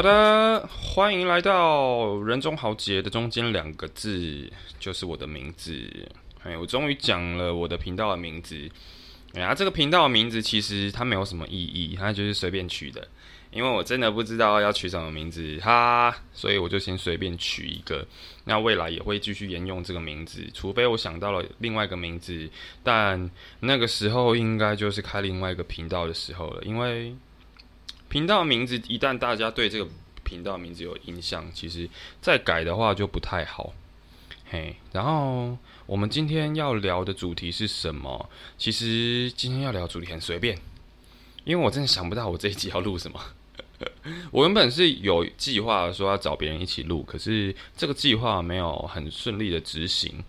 [0.00, 5.78] 好的，欢迎来到人中豪杰的中间两个字，就是我的名字。
[6.42, 8.56] 哎，我终于讲了我的频道的名字。
[9.34, 13.06] 哎呀，这个频道的名字其实它没有什么意义，它就是随便取的。
[13.50, 18.02] 因为我真的不知道要取什么名字，哈，所以我就先随便取一个。
[18.44, 22.48] 那未来也会继续沿用这个名字，除非我想到了另外一个名字，
[22.82, 27.14] 但那个时候应该就是开另外一个频道的时候了，因为。
[28.10, 29.88] 频道名字一旦大家对这个
[30.24, 31.88] 频道名字有印象，其实
[32.20, 33.72] 再改的话就不太好。
[34.50, 38.28] 嘿，然后我们今天要聊的主题是什么？
[38.58, 40.58] 其实今天要聊主题很随便，
[41.44, 43.20] 因为我真的想不到我这一集要录什么。
[44.32, 50.24] 我原本是有计划说要找别人一起录，可是这个计划没有很顺利的执行。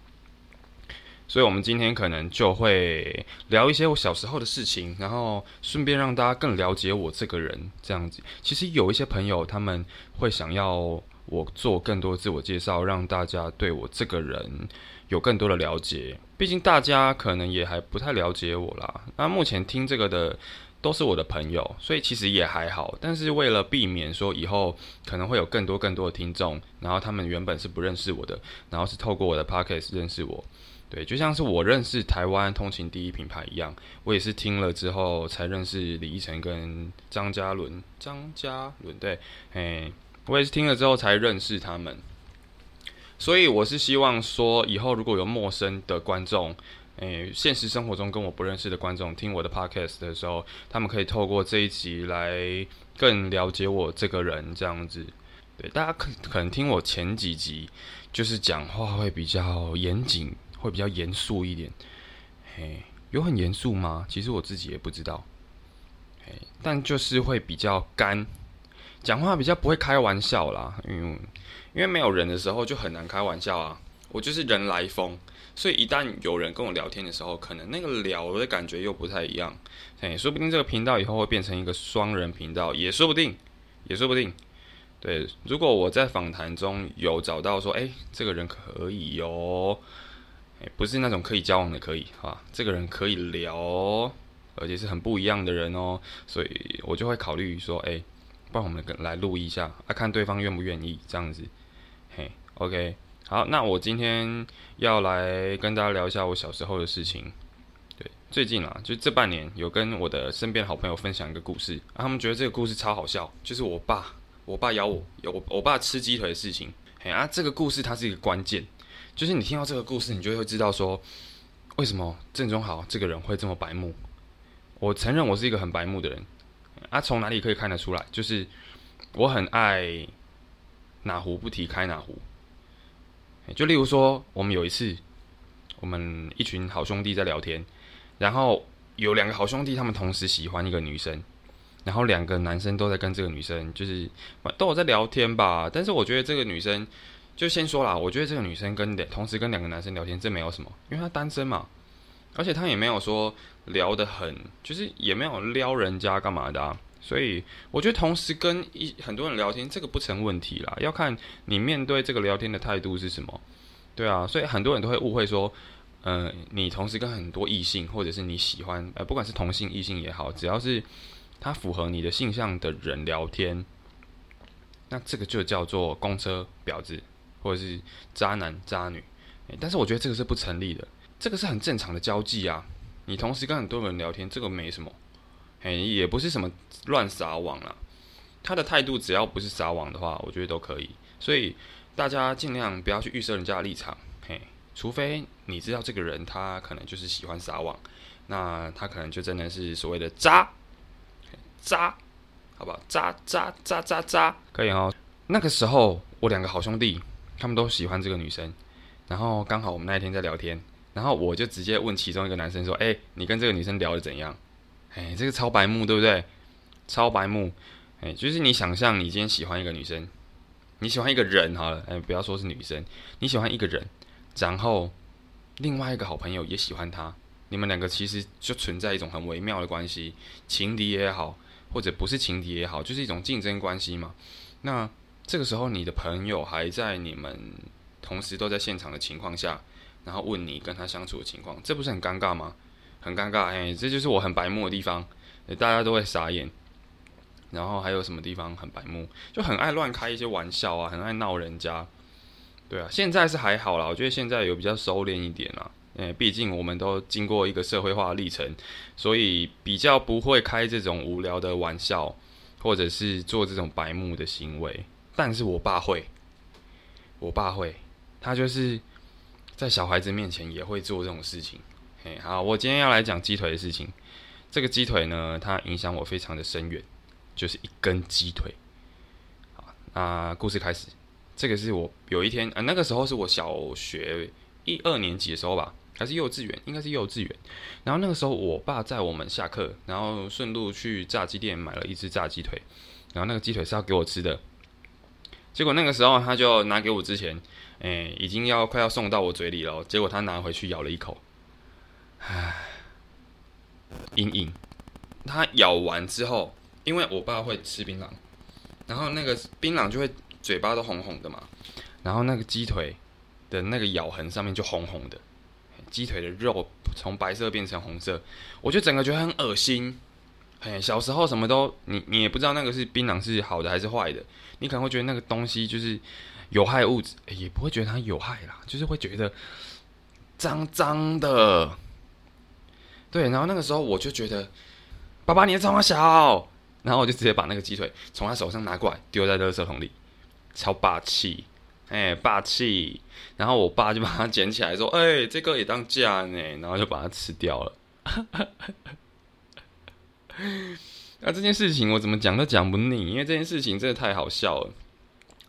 [1.32, 7.72] 所以，我们今天可能就会聊一些我小时候的事情，然后顺便让大家更了解我这个人。
[7.82, 9.86] 这样子，其实有一些朋友他们
[10.18, 14.68] 会想要我做更多自我介绍，让大家对我这个人
[15.08, 16.20] 有更多的了解。
[16.38, 19.02] 毕竟大家可能也还不太了解我啦。
[19.16, 20.38] 那目前听这个的
[20.82, 22.98] 都是我的朋友，所以其实也还好。
[23.00, 28.38] 但是为了避免说以后可能会有更多更多的听众，然后他们原本是不认识我的，
[28.70, 30.44] 然后是透过我的 podcast 认识我。
[30.92, 37.82] 对，就像是我认识台湾通勤第一品牌一样，我也是听了之后才认识李依晨跟张嘉伦。
[37.98, 39.18] 张嘉伦，对，
[39.54, 39.90] 哎，
[40.26, 41.98] 我也是听了之后才认识他们。
[43.18, 46.54] 所以我是希望说，以后如果有陌生的观众，
[46.98, 55.06] 诶，现实生活中跟我不认识的观众听我的 podcast 的时候，他们可以透过这一集来更了解我这个人，这样子。
[55.58, 57.70] 对，大家可可能听我前几集，
[58.12, 60.36] 就是讲话会比较严谨。
[60.62, 61.70] 会比较严肃一点，
[62.56, 64.06] 嘿，有很严肃吗？
[64.08, 65.24] 其实我自己也不知道，
[66.26, 68.26] 嘿，但就是会比较干，
[69.04, 71.20] 讲话比较不会开玩笑啦，因为
[71.74, 73.82] 因为没有人的时候就很难开玩笑啊。
[74.14, 75.18] 我就是人来疯，
[75.56, 79.58] 所以一旦有人跟我聊天的时候，可能那个聊的感觉又不太一样，
[80.02, 83.38] 嘿，说不定这个频道以后会变成一个双人频道，也说不定，
[83.86, 84.34] 也说不定。
[85.00, 89.80] 对，如果我在访谈中有找到说，哎，这个人可以哟。
[90.78, 93.56] 不是那种可以交往的，可以哈，这个人可以聊，
[94.56, 98.02] 而且是很不一样的人哦，所以我就会考虑说，哎，
[98.52, 101.44] 帮我们来录一下，啊，看对方愿不愿意这样子，
[102.16, 102.96] 嘿，OK，
[103.28, 104.46] 好，那我今天
[104.78, 107.32] 要来跟大家聊一下我小时候的事情，
[107.98, 114.14] 对，最近啊，就这半年有跟我的身边好朋友分享一个故事，啊，他们觉得这个故事超好笑，就是我爸，
[114.46, 118.66] 我爸咬我，我我爸吃鸡腿的事情，嘿啊，这个故事它是一个关键。
[119.16, 121.00] 就是你听到这个故事，你就会知道说，
[121.76, 123.94] 为什么郑中豪这个人会这么白目。
[124.80, 126.26] 我承认我是一个很白目的人，
[126.90, 128.04] 啊，从哪里可以看得出来？
[128.12, 128.48] 就是
[129.14, 130.08] 我很爱
[131.04, 132.18] 哪壶不提开哪壶。
[133.56, 134.98] 就例如说，我们有一次，
[135.82, 137.64] 我们一群好兄弟在聊天，
[138.18, 141.22] 然后有两个好兄弟，他们同时喜欢一个女生，
[141.84, 144.10] 然后两个男生都在跟这个女生，就是
[144.58, 145.70] 都有在聊天吧。
[145.72, 146.88] 但是我觉得这个女生。
[147.42, 151.68] 就先说啦，我觉得这个女生跟两同时跟两个男生聊天，这没有什么，因为她单身嘛，
[152.36, 153.34] 而且她也没有说
[153.66, 163.42] 聊得很，就是也没有撩人家干嘛的，所以我觉得同时跟一很多人聊天，这个不成问题啦，要看你面对这个聊天的态度是什么，
[163.96, 165.52] 对啊，所以很多人都会误会说，
[166.04, 170.84] 呃，你同时跟很多异性，或者是你喜欢，呃，不管是同性异性也好，只要是
[171.40, 173.66] 他符合你的性向的人聊天，
[174.90, 177.02] 那这个就叫做公车婊子。
[177.42, 177.80] 或者是
[178.14, 179.04] 渣男渣女，
[179.60, 180.88] 但是我觉得这个是不成立的，
[181.20, 182.66] 这个是很正常的交际啊。
[183.06, 184.92] 你同时跟很多人聊天，这个没什么，
[185.62, 186.50] 哎，也不是什么
[186.86, 187.76] 乱撒网了。
[188.44, 190.90] 他的态度只要不是撒网的话，我觉得都可以。
[191.20, 191.56] 所以
[191.96, 193.98] 大家尽量不要去预设人家的立场，
[194.28, 194.40] 嘿，
[194.74, 197.78] 除非你知道这个人他可能就是喜欢撒网，
[198.28, 200.50] 那他可能就真的是所谓的渣
[201.62, 201.96] 渣，
[202.58, 202.80] 好不好？
[202.88, 204.94] 渣渣渣渣渣，可以哦。
[205.28, 207.02] 那个时候我两个好兄弟。
[207.42, 208.54] 他们都喜欢这个女生，
[209.08, 210.62] 然后刚好我们那一天在聊天，
[210.94, 214.38] 然后我就直接问其中一个男生说：“哎，你跟这个女生聊的怎样？”
[214.94, 216.24] 哎，这个超白目，对不对？
[216.88, 217.52] 超白目，
[218.02, 220.08] 哎，就是你想象你今天喜欢一个女生，
[220.78, 222.86] 你喜欢一个人好了，哎，不要说是女生，
[223.18, 223.84] 你喜欢一个人，
[224.38, 224.92] 然后
[225.58, 227.12] 另外一个好朋友也喜欢她，
[227.50, 230.14] 你们两个其实就存在一种很微妙的关系，
[230.48, 231.36] 情敌也好，
[231.74, 234.14] 或者不是情敌也好，就是一种竞争关系嘛。
[234.62, 234.88] 那
[235.32, 237.40] 这个时候，你的朋友还在你们
[238.02, 239.62] 同时都在现场的情况下，
[240.04, 242.54] 然后问你跟他相处的情况，这不是很尴尬吗？
[243.00, 245.08] 很尴尬，哎，这就是我很白目的地方，
[245.58, 246.52] 大家都会傻眼。
[247.52, 251.88] 然后还有什么地方很白目，就很爱乱开一些玩笑啊，很爱闹人家。
[252.68, 255.72] 对啊，现在是还好啦，我觉得现在有比较收敛一点啦。
[255.96, 258.54] 诶，毕竟我们都经过一个社会化的历程，
[258.98, 262.14] 所以比较不会开这种无聊的玩笑，
[262.60, 264.86] 或者是做这种白目的行为。
[265.24, 266.04] 但是我爸会，
[267.20, 267.76] 我爸会，
[268.20, 268.80] 他就是
[269.56, 271.60] 在小孩子面前也会做这种事情。
[272.04, 273.88] 嘿，好，我今天要来讲鸡腿的事情。
[274.50, 276.84] 这个鸡腿呢，它影响我非常的深远。
[277.36, 278.52] 就是一根鸡腿，
[279.54, 280.88] 好，那故事开始。
[281.36, 284.28] 这个是我有一天啊，那个时候是我小学
[284.66, 286.62] 一二年级的时候吧，还是幼稚园？
[286.66, 287.36] 应该是幼稚园。
[287.84, 292.60] 然后那个时候，我爸在我们下课，然后顺路去炸鸡店买了一只炸鸡腿，
[293.14, 294.40] 然后那个鸡腿是要给我吃的。
[295.54, 297.40] 结果那个时候他就拿给我之前，
[297.80, 299.84] 哎，已经要快要送到我嘴里了。
[299.86, 301.18] 结果他拿回去咬了一口，
[302.20, 302.56] 唉，
[304.16, 304.52] 阴影。
[305.26, 306.56] 他咬完之后。
[306.84, 308.08] 因为我爸会吃槟榔，
[308.88, 310.10] 然后那个槟榔就会
[310.42, 311.44] 嘴巴都红红的嘛，
[312.02, 312.96] 然后那个鸡腿
[313.52, 315.22] 的那个咬痕上面就红红的，
[315.92, 318.20] 鸡腿的肉从白色变成红色，
[318.62, 320.00] 我就整个觉得很恶心。
[320.62, 324.24] 哎，小时候什么都你你也不知道那个是槟榔是好的还是坏的，
[324.60, 326.00] 你可能会觉得那个东西就是
[326.50, 329.32] 有害物质，也不会觉得它有害啦，就是会觉得
[330.38, 331.78] 脏脏的。
[333.12, 334.50] 对，然后那个时候我就觉得，
[335.26, 336.48] 爸爸你这么小。
[336.84, 339.92] 然后我就直接把那个鸡腿从他手上拿过来，丢在垃圾桶里，
[340.56, 341.44] 超霸气，
[341.90, 343.00] 哎，霸气！
[343.38, 347.74] 然后我爸就把它捡起来，说：“哎，这个也当价呢。”然后就把它吃掉了。
[351.20, 354.72] 那 这件事情我怎么讲都讲不腻，因为这件事情真的太好笑了。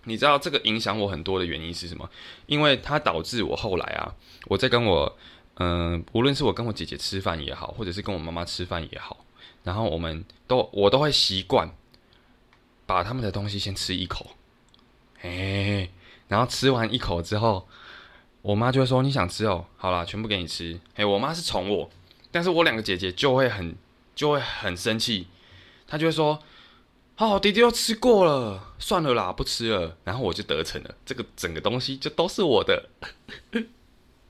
[0.05, 2.11] 你知道这个影响我很多的原因是什么？
[2.47, 4.15] 因为它导致我后来啊，
[4.47, 5.17] 我在跟我，
[5.55, 9.25] 嗯，无论是我跟我姐姐吃饭也好，或者是跟我妈妈吃饭也好。
[9.63, 11.71] 然后我们都我都会习惯
[12.85, 14.33] 把他们的东西先吃一口，
[15.21, 15.89] 哎，
[16.27, 17.69] 然后吃完一口之后，
[18.43, 21.89] 我妈就会说：“你想吃哦，好了，全部给你吃。”哎，我妈是宠我，
[22.33, 23.77] 但是我两个姐姐就会很
[24.23, 25.27] 就会很生气，
[25.89, 26.41] 他就会说
[27.19, 32.89] ：“哦，弟弟都吃过了，算了啦，不吃了。”然后我就得逞了，这个整个东西就都是我的。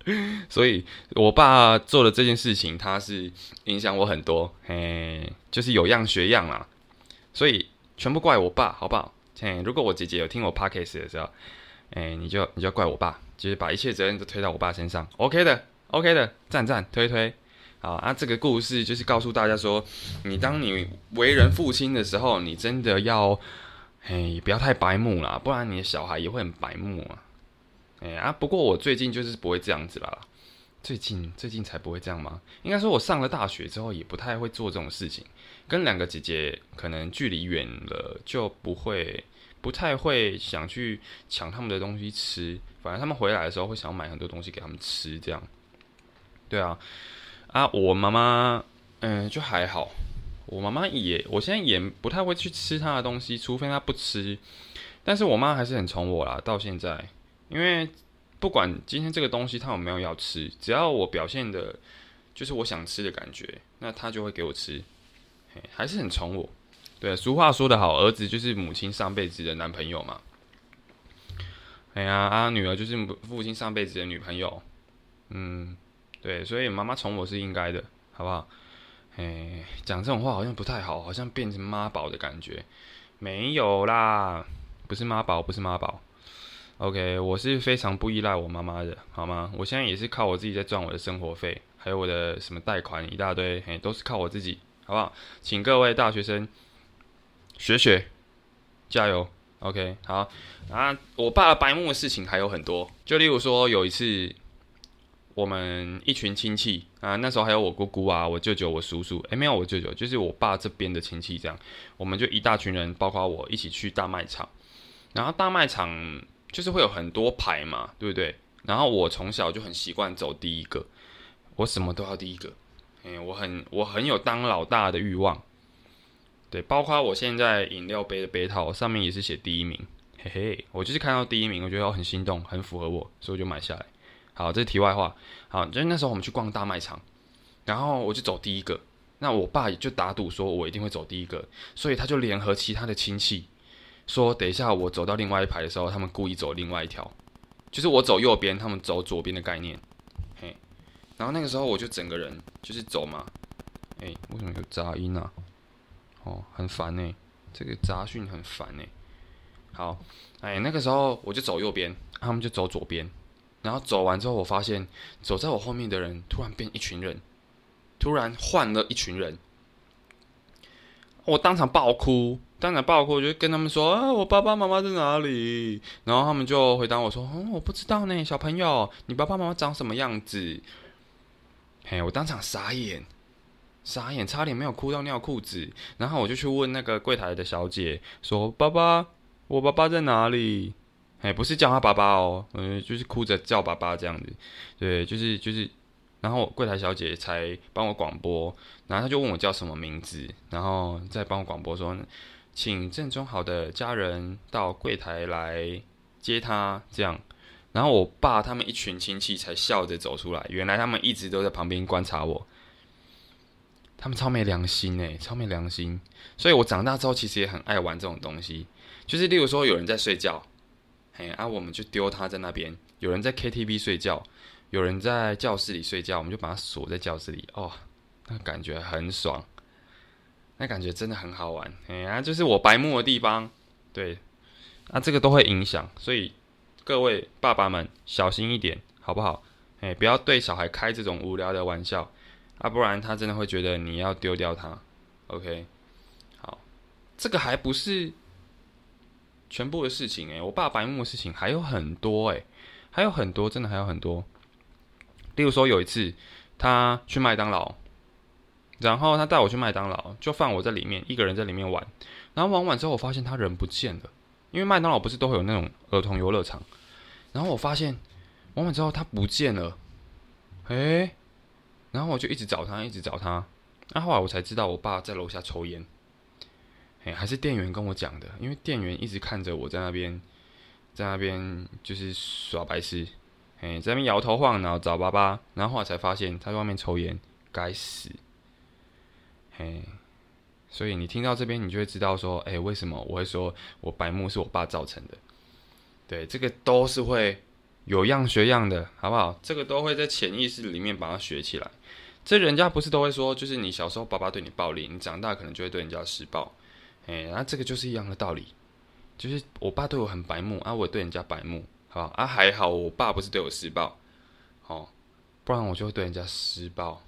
[0.49, 3.31] 所以，我爸做的这件事情，他是
[3.65, 6.67] 影响我很多，嘿，就是有样学样啦。
[7.35, 7.69] 所以
[7.99, 9.13] 全部怪我爸，好不好？
[9.39, 11.29] 嘿，如果我姐姐有听我 podcast 的时候，
[11.91, 15.07] 哎，你就你就怪我爸，就是把一切责任都推到我爸身上。
[15.19, 17.35] OK 的，OK 的，赞赞推推。
[17.83, 19.85] 好啊，这个故事就是告诉大家说，
[20.23, 23.37] 你当你为人父亲的时候，你真的要，
[24.01, 27.21] 嘿，不要太白目啦，不然你的小孩也会很白目啊。
[27.99, 28.31] 哎啊！
[28.31, 30.19] 不过我最近就是不会这样子啦。
[30.81, 32.41] 最近最近才不会这样吗？
[32.63, 35.25] 应该说，我上了大学之后也不太会做这种事情。
[35.67, 39.25] 跟两个姐姐可能距离远了，就不会
[39.61, 42.61] 不太会想去抢他们的东西吃。
[42.81, 45.43] 反正他们回来的时候会想要买很多东西给他们吃，这样。
[46.49, 46.79] 对啊，
[47.53, 48.65] 啊，我妈妈
[49.01, 49.91] 嗯就还好。
[50.47, 54.37] 我妈妈也，我现在也不太会去吃她的东西，除非她不吃。
[55.05, 57.09] 但是我妈还是很宠我啦，到现在。
[57.49, 57.89] 因为
[58.39, 61.75] 不管今天这个东西她有没有要吃，只要我表现的，
[62.35, 64.83] 就是我想吃的感觉，那她就会给我吃，
[65.73, 66.49] 还是很宠我。
[67.01, 70.21] 对，俗话说得好，儿子就是母亲上辈子的男朋友嘛。
[71.95, 74.63] 哎呀，啊，女儿就是父亲上辈子的女朋友。
[75.31, 75.77] 嗯，
[76.23, 78.49] 对，所以妈妈宠我是应该的，好不好？
[79.17, 82.65] 哎，讲这种话好像不太好，好像变成妈宝的感觉。
[83.19, 84.45] 没有啦，
[84.87, 86.01] 不是妈宝，不是妈宝。
[86.79, 89.53] OK，我是非常不依赖我妈妈的，好吗？
[89.57, 95.13] 我现在也是靠我自己在赚我的生活费，还有我的什么贷款一大堆，嘿，都是靠我自己，好不好？
[95.41, 96.49] 请各位大学生
[97.59, 98.09] 学学，
[98.89, 99.29] 加油
[99.61, 100.29] ！OK，好
[100.71, 100.99] 啊。
[101.17, 104.35] 我爸白目的事情还有很多，就例如说有一次，
[105.35, 111.59] 我们一群亲戚啊，那时候还有我姑姑啊，我舅舅，我叔叔，诶，没有我舅舅，就是我爸这边的亲戚，这样，
[111.97, 114.49] 我们就一大群人，包括我一起去大卖场，
[115.13, 116.23] 然后大卖场。
[116.53, 118.35] 就是会有很多牌嘛，对不对？
[118.63, 120.85] 然后我从小就很习惯走第一个，
[121.57, 122.53] 我什么都要第一个，
[123.05, 125.43] 哎，我很我很有当老大的欲望，
[126.51, 129.81] 对，包括我现在饮料杯的杯套上面也是写第一名，
[130.19, 133.87] 嘿嘿，我就是看到第一名，我觉得我很心动，很符合我，所以我就买下来。
[134.35, 135.15] 好，这是题外话。
[135.49, 137.01] 好，就那时候我们去逛大卖场，
[137.65, 138.81] 然后我就走第一个，
[139.19, 143.47] 那我爸也就打赌说我一定会走第一个，所以他就联合其他的亲戚。
[144.07, 147.09] 说等一下，我走到另外一排的时候，他们故意走另外一条，
[147.71, 149.79] 就是我走右边，他们走左边的概念。
[150.41, 150.57] 嘿，
[151.17, 153.25] 然后那个时候我就整个人就是走嘛，
[154.01, 155.33] 哎，为什么有杂音啊？
[156.25, 157.15] 哦，很烦呢。
[157.53, 158.89] 这个杂讯很烦哎。
[159.73, 159.99] 好，
[160.41, 163.09] 哎，那个时候我就走右边，他们就走左边。
[163.63, 164.87] 然后走完之后，我发现
[165.23, 167.21] 走在我后面的人突然变一群人，
[167.99, 169.39] 突然换了一群人。
[171.25, 180.61] 我当场爆哭，当场爆哭，我就跟他们说：“啊，我爸爸妈妈在哪里？”然后他们就回答我说：“哦，我不知道呢，小朋友，你爸爸妈妈长什么样子？”
[181.87, 183.05] 嘿，我当场傻眼，
[183.85, 185.71] 傻眼，差点没有哭到尿裤子。
[185.99, 189.07] 然后我就去问那个柜台的小姐说：“爸爸，
[189.47, 190.75] 我爸爸在哪里？”
[191.23, 194.33] 哎，不是叫他爸爸哦，嗯，就是哭着叫爸爸这样子，
[194.77, 195.71] 对，就是就是，
[196.21, 198.55] 然后柜台小姐才帮我广播，
[198.89, 201.97] 然后他就问我叫什么名字，然后再帮我广播说，
[202.53, 205.81] 请郑中好的家人到柜台来
[206.21, 207.21] 接他，这样，
[207.71, 212.49] 然后我爸他们一群亲戚才笑着走出来，原来他们一直都在旁边观察我，
[213.97, 216.01] 他们超没良心哎，超没良心，
[216.37, 218.67] 所以我长大之后其实也很爱玩这种东西，
[219.07, 220.45] 就是例如说有人在睡觉。
[221.15, 222.75] 嘿，啊，我们就丢他在那边。
[223.01, 224.23] 有人在 KTV 睡觉，
[224.71, 227.47] 有人在教室里睡觉，我们就把他锁在教室里。
[227.53, 227.71] 哦，
[228.29, 229.45] 那感觉很爽，
[230.57, 231.71] 那感觉真的很好玩。
[231.89, 233.51] 哎呀，就是我白目的地方，
[233.93, 234.17] 对，
[234.89, 236.33] 啊，这个都会影响，所以
[236.83, 239.43] 各位爸爸们小心一点，好不好？
[239.81, 242.11] 哎，不要对小孩开这种无聊的玩笑，
[242.57, 244.81] 啊，不然他真的会觉得你要丢掉他。
[245.27, 245.67] OK，
[246.39, 246.59] 好，
[247.19, 248.13] 这个还不是。
[249.53, 252.47] 全部的事情诶，我爸白目的事情还有很多诶，
[252.91, 254.25] 还有很多，真的还有很多。
[255.37, 256.15] 例如说有一次，
[256.57, 257.75] 他去麦当劳，
[258.79, 261.87] 然后他带我去麦当劳，就放我在里面，一个人在里面玩。
[262.33, 264.11] 然后玩完之后，我发现他人不见了，
[264.53, 266.63] 因为麦当劳不是都会有那种儿童游乐场。
[267.33, 267.99] 然后我发现
[268.55, 269.77] 玩完之后他不见了，
[270.69, 271.11] 诶，
[271.91, 273.45] 然后我就一直找他，一直找他。
[273.91, 275.85] 那后来我才知道，我爸在楼下抽烟。
[277.05, 280.21] 哎，还是店员跟我讲的，因为店员一直看着我在那边，
[280.95, 283.07] 在那边就是耍白痴，
[283.61, 287.19] 哎，在那边摇头晃脑找爸爸，然后后来才发现他在外面抽烟，
[287.51, 288.11] 该死，
[289.57, 289.83] 嘿，
[290.71, 295.19] 所以你听到这边，你就会知道说，哎，为什么我会说我白目是我爸造成的？
[296.07, 297.43] 对，这个都是会
[297.87, 299.39] 有样学样的，好不好？
[299.43, 301.71] 这个都会在潜意识里面把它学起来。
[302.25, 306.53] 这人家不是都会说，就是你小时候爸爸对你暴力，你长大可能就会对人家施暴。
[307.07, 308.47] 哎，那这个就是一样的道理，
[309.19, 313.99] 就是我爸对我很白目啊，我对人家白目，好啊，还好我爸不是对我施暴，
[314.67, 314.89] 哦，
[315.45, 317.03] 不然我就会对人家施暴。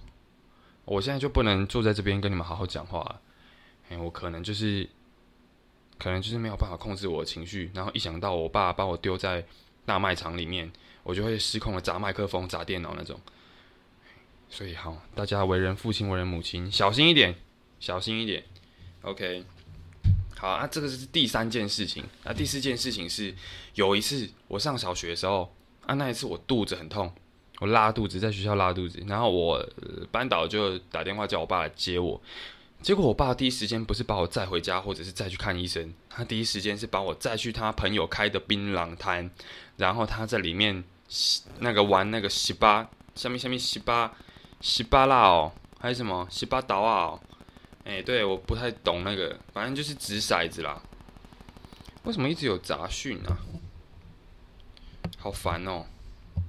[0.84, 3.20] 我现在就不能坐在这边跟你们好好讲话，
[3.88, 4.88] 哎，我可能就是，
[5.98, 9.44] 可能就是没有办法控制我的情绪，然后一想到我爸把我丢在
[9.86, 10.70] 大卖场里面，
[11.02, 13.18] 我就会失控的砸麦克风、砸电脑那种。
[14.50, 17.34] 所以好，大家为人父亲、为人母亲，小心一点，
[17.80, 18.44] 小心一点
[19.02, 19.44] ，OK。
[20.36, 22.04] 好啊，这个是第三件事情。
[22.24, 23.34] 那第四件事情是，
[23.74, 25.54] 有一次我上小学的时候，
[25.86, 27.10] 啊，那一次我肚子很痛，
[27.60, 29.64] 我拉肚子，在学校拉肚子，然后我
[30.10, 32.20] 班导就打电话叫我爸来接我。
[32.82, 39.30] 结果我爸第一时间不是把我载回家，或者是再去看医生，他第一时间是把我载去他朋友开的槟榔摊，
[39.78, 40.84] 然后他在里面
[41.60, 44.14] 那个玩那个十八，下面下面十八
[44.60, 47.18] 十八啦哦，还是什么十八刀啊？
[47.84, 50.82] 哎，对，我不太懂那个，反正就是掷骰子啦。
[52.04, 53.38] 为什么一直有杂讯啊？
[55.18, 55.84] 好烦哦！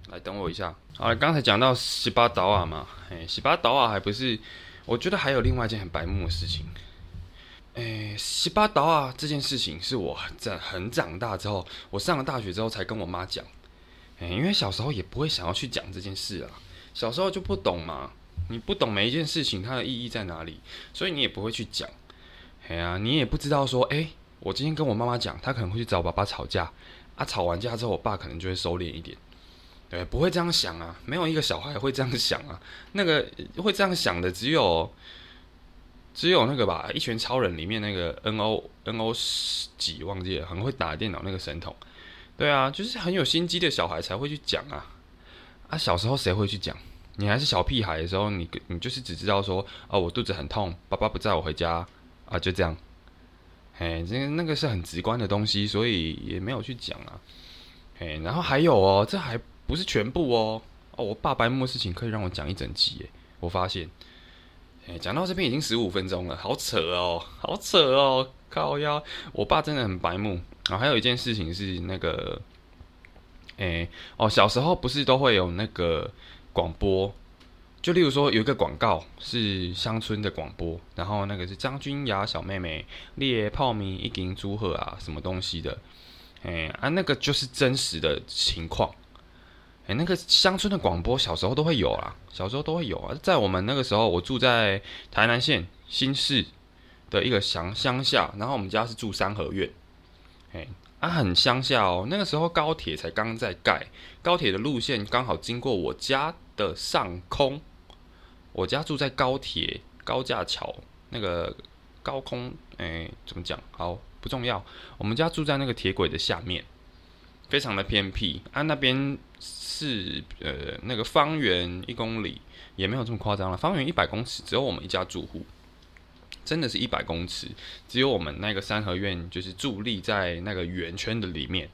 [0.09, 0.75] 来等我一下。
[0.97, 4.39] 好了，刚才讲到十八岛啊嘛，哎，十八岛啊还不是？
[4.85, 6.65] 我觉得还有另外一件很白目的事情。
[7.73, 13.43] 哎，十八岛啊这件事情是我在很长大之后，我上了大学之后才跟我妈讲。
[14.19, 16.49] 哎，因为小时候也不会想要去讲这件事啊，
[16.93, 18.11] 小时候就不懂嘛。
[18.49, 20.59] 你不懂每一件事情它的意义在哪里，
[20.93, 21.89] 所以你也不会去讲。
[22.67, 24.07] 哎呀，你也不知道说，哎，
[24.39, 26.71] 我今天跟我妈妈讲，她可能会去找爸爸吵架，
[27.15, 29.15] 啊，吵完架之后，我爸可能就会收敛一点。
[29.87, 32.59] 对，不会这样想啊，没有一个小孩会这样想啊。
[32.93, 33.23] 那个
[33.57, 34.91] 会这样想的只有，
[36.13, 39.13] 只有那个吧，《一拳超人》里面那个 N O N O
[39.77, 41.75] 几忘记了，很会打电脑那个神童。
[42.35, 44.91] 对啊，就是很有心机的小孩才会去讲啊。
[45.69, 46.75] 啊，小时候谁会去讲？
[47.17, 51.87] 你还是小屁孩的时候，你你就是只知道说，哦，我肚子很痛，爸爸不载我回家，
[52.25, 52.75] 啊，就这样，
[53.73, 57.19] 嘿，这那个是很直观的东西，所以也没有去讲啊，
[57.97, 60.61] 嘿，然后还有哦，这还不是全部哦，
[60.97, 63.89] 哦，我爸白目的事情可以让我讲一整集耶，我发现，
[64.87, 70.41] 哎，讲到这边已经十五分钟了，好扯哦，好扯哦，靠腰，我爸真的很白目。
[70.67, 72.41] 然后，还有一件事情是那个，
[73.57, 76.11] 哎，哦，小时候不是都会有那个。
[76.55, 77.13] 广播
[77.81, 82.85] 就例如说有一个广告是乡村的广播，然后那个是张君雅小妹妹
[83.15, 85.77] 列泡米一斤祝贺啊，什么东西的，
[86.43, 88.89] 哎啊，那个就是真实的情况。
[89.85, 93.15] 哎，那个乡村的广播小时候都会有啦，小时候都会有啊。
[93.21, 94.81] 在我们那个时候，我住在
[95.11, 96.45] 台南县新市
[97.11, 99.69] 的一个乡乡下，然后我们家是住三合院，
[100.53, 100.65] 哎，
[101.01, 102.07] 啊很乡下哦。
[102.09, 103.85] 那个时候高铁才刚在盖，
[104.23, 107.61] 高铁的路线刚好经过我家的上空，
[108.51, 110.75] 我家住在高铁高架桥
[111.09, 111.55] 那个
[112.01, 113.59] 高空，哎，怎么讲？
[113.71, 114.63] 好不重要，
[114.97, 116.63] 我们家住在那个铁轨的下面。
[117.47, 118.41] 非常的偏僻。
[118.51, 122.41] 啊，那边是呃那个方圆一公里
[122.75, 125.45] 也没有这么夸张了，方圆一百公尺只有我们一家住户，
[126.43, 127.47] 真的是一百公尺，
[127.87, 131.69] 只有我们那个三合院就是伫立在那个圆圈的里面，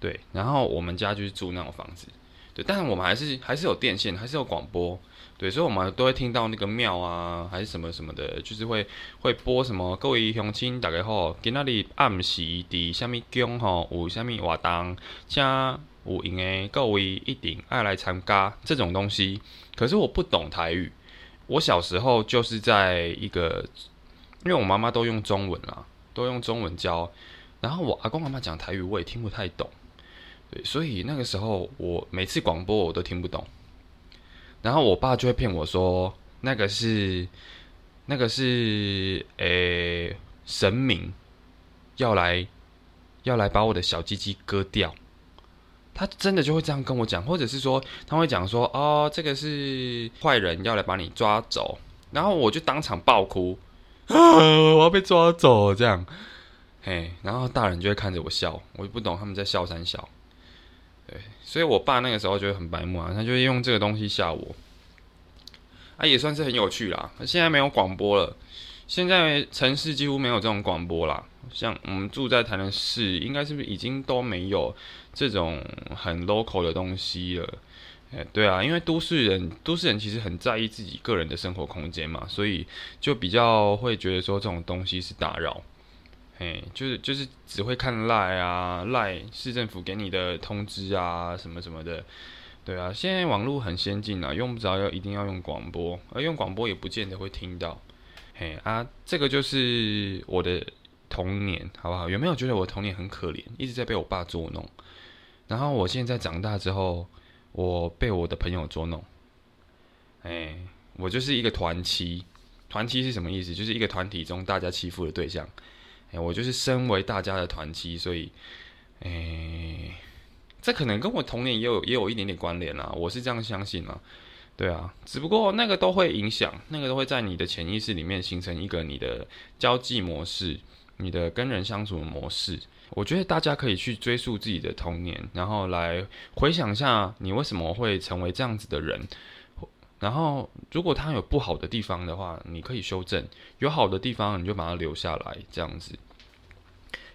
[0.00, 2.08] 对，然后我们家就是住那种房子，
[2.54, 4.98] 对，但是我们还是还是有电线，还是有广播。
[5.38, 8.86] 对，所以我们都会听到那个庙啊，还是什么什么的，就是会
[9.20, 19.40] 会播什么各位乡亲大家好，今仔日暗时伫虾米宫吼，有虾米活动，加有闲的各位一定爱来参加这种东西。
[19.74, 20.92] 可是我不懂台语，
[21.48, 23.64] 我小时候就是在一个，
[24.44, 27.10] 因为我妈妈都用中文啦，都用中文教，
[27.60, 29.68] 然后我阿公阿妈讲台语我也听不太懂，
[30.52, 33.44] 对，所以那个时候我每次广播我都听不懂。
[34.60, 37.26] 然后我爸就会骗我说，那个是，
[38.06, 41.12] 那个是，诶，神明
[41.96, 42.46] 要来，
[43.22, 44.94] 要来把我的小鸡鸡割掉。
[45.94, 51.78] 他真的就会这样跟我讲，或者是说他会讲说，哦，这个是坏人要来把你抓走。
[52.10, 53.58] 然后我就当场爆哭，
[54.08, 56.04] 啊，我要被抓走这样。
[56.82, 60.08] 嘿，然后大人就会看着我笑，我就不懂他们在笑三笑。
[61.52, 64.56] 所以我爸那个时候就很白目啊，他就用这个东西吓我，
[65.98, 67.10] 啊，也算是很有趣啦。
[67.26, 68.34] 现在没有广播了，
[68.88, 71.22] 现在城市几乎没有这种广播啦。
[71.52, 74.74] 像我们住在台南市，应该是不是已经都没有
[75.12, 75.62] 这种
[75.94, 77.46] 很 local 的东西了？
[78.16, 82.66] 哎，对啊，因为都市人，都市人其实很在意自己个人的生活空间嘛，所以
[82.98, 85.62] 就比较会觉得说这种东西是打扰。
[86.42, 92.04] 哎，就是就是只会看赖啊，赖市政府给你的通知啊，什么什么的，
[92.64, 97.80] 对啊，现在网络很先进啊，用不着要一定要用广播，而用广播也不见得会听到。
[98.34, 100.66] 嘿啊，这个就是我的
[101.08, 102.08] 童年，好不好？
[102.08, 104.68] 有没有觉得我童年很可怜，一直在被我爸捉弄？
[105.46, 107.06] 然后我现在长大之后，
[107.52, 109.04] 我被我的朋友捉弄。
[110.22, 110.56] 哎，
[110.96, 112.24] 我就是一个团欺，
[112.68, 113.54] 团欺是什么意思？
[113.54, 115.48] 就是一个团体中大家欺负的对象。
[116.20, 118.30] 我就是身为大家的团妻，所以，
[119.00, 119.96] 哎，
[120.60, 122.92] 这可能跟我童年也有也有一点点关联啦。
[122.96, 123.98] 我是这样相信啊，
[124.56, 129.26] 对啊，只不过那个都会影响，那个都会在你的潜意识里面形成一个你的
[129.58, 130.60] 交际模式，
[130.98, 132.60] 你的跟人相处的模式。
[132.90, 139.00] 我觉得大家可以去追溯自己的童年，然后来回想一下你为什么会成为这样子的人。
[140.02, 143.22] 然后，如果它有不好的地方的话，你可以修正；
[143.60, 145.38] 有好的地方，你就把它留下来。
[145.52, 145.96] 这样子，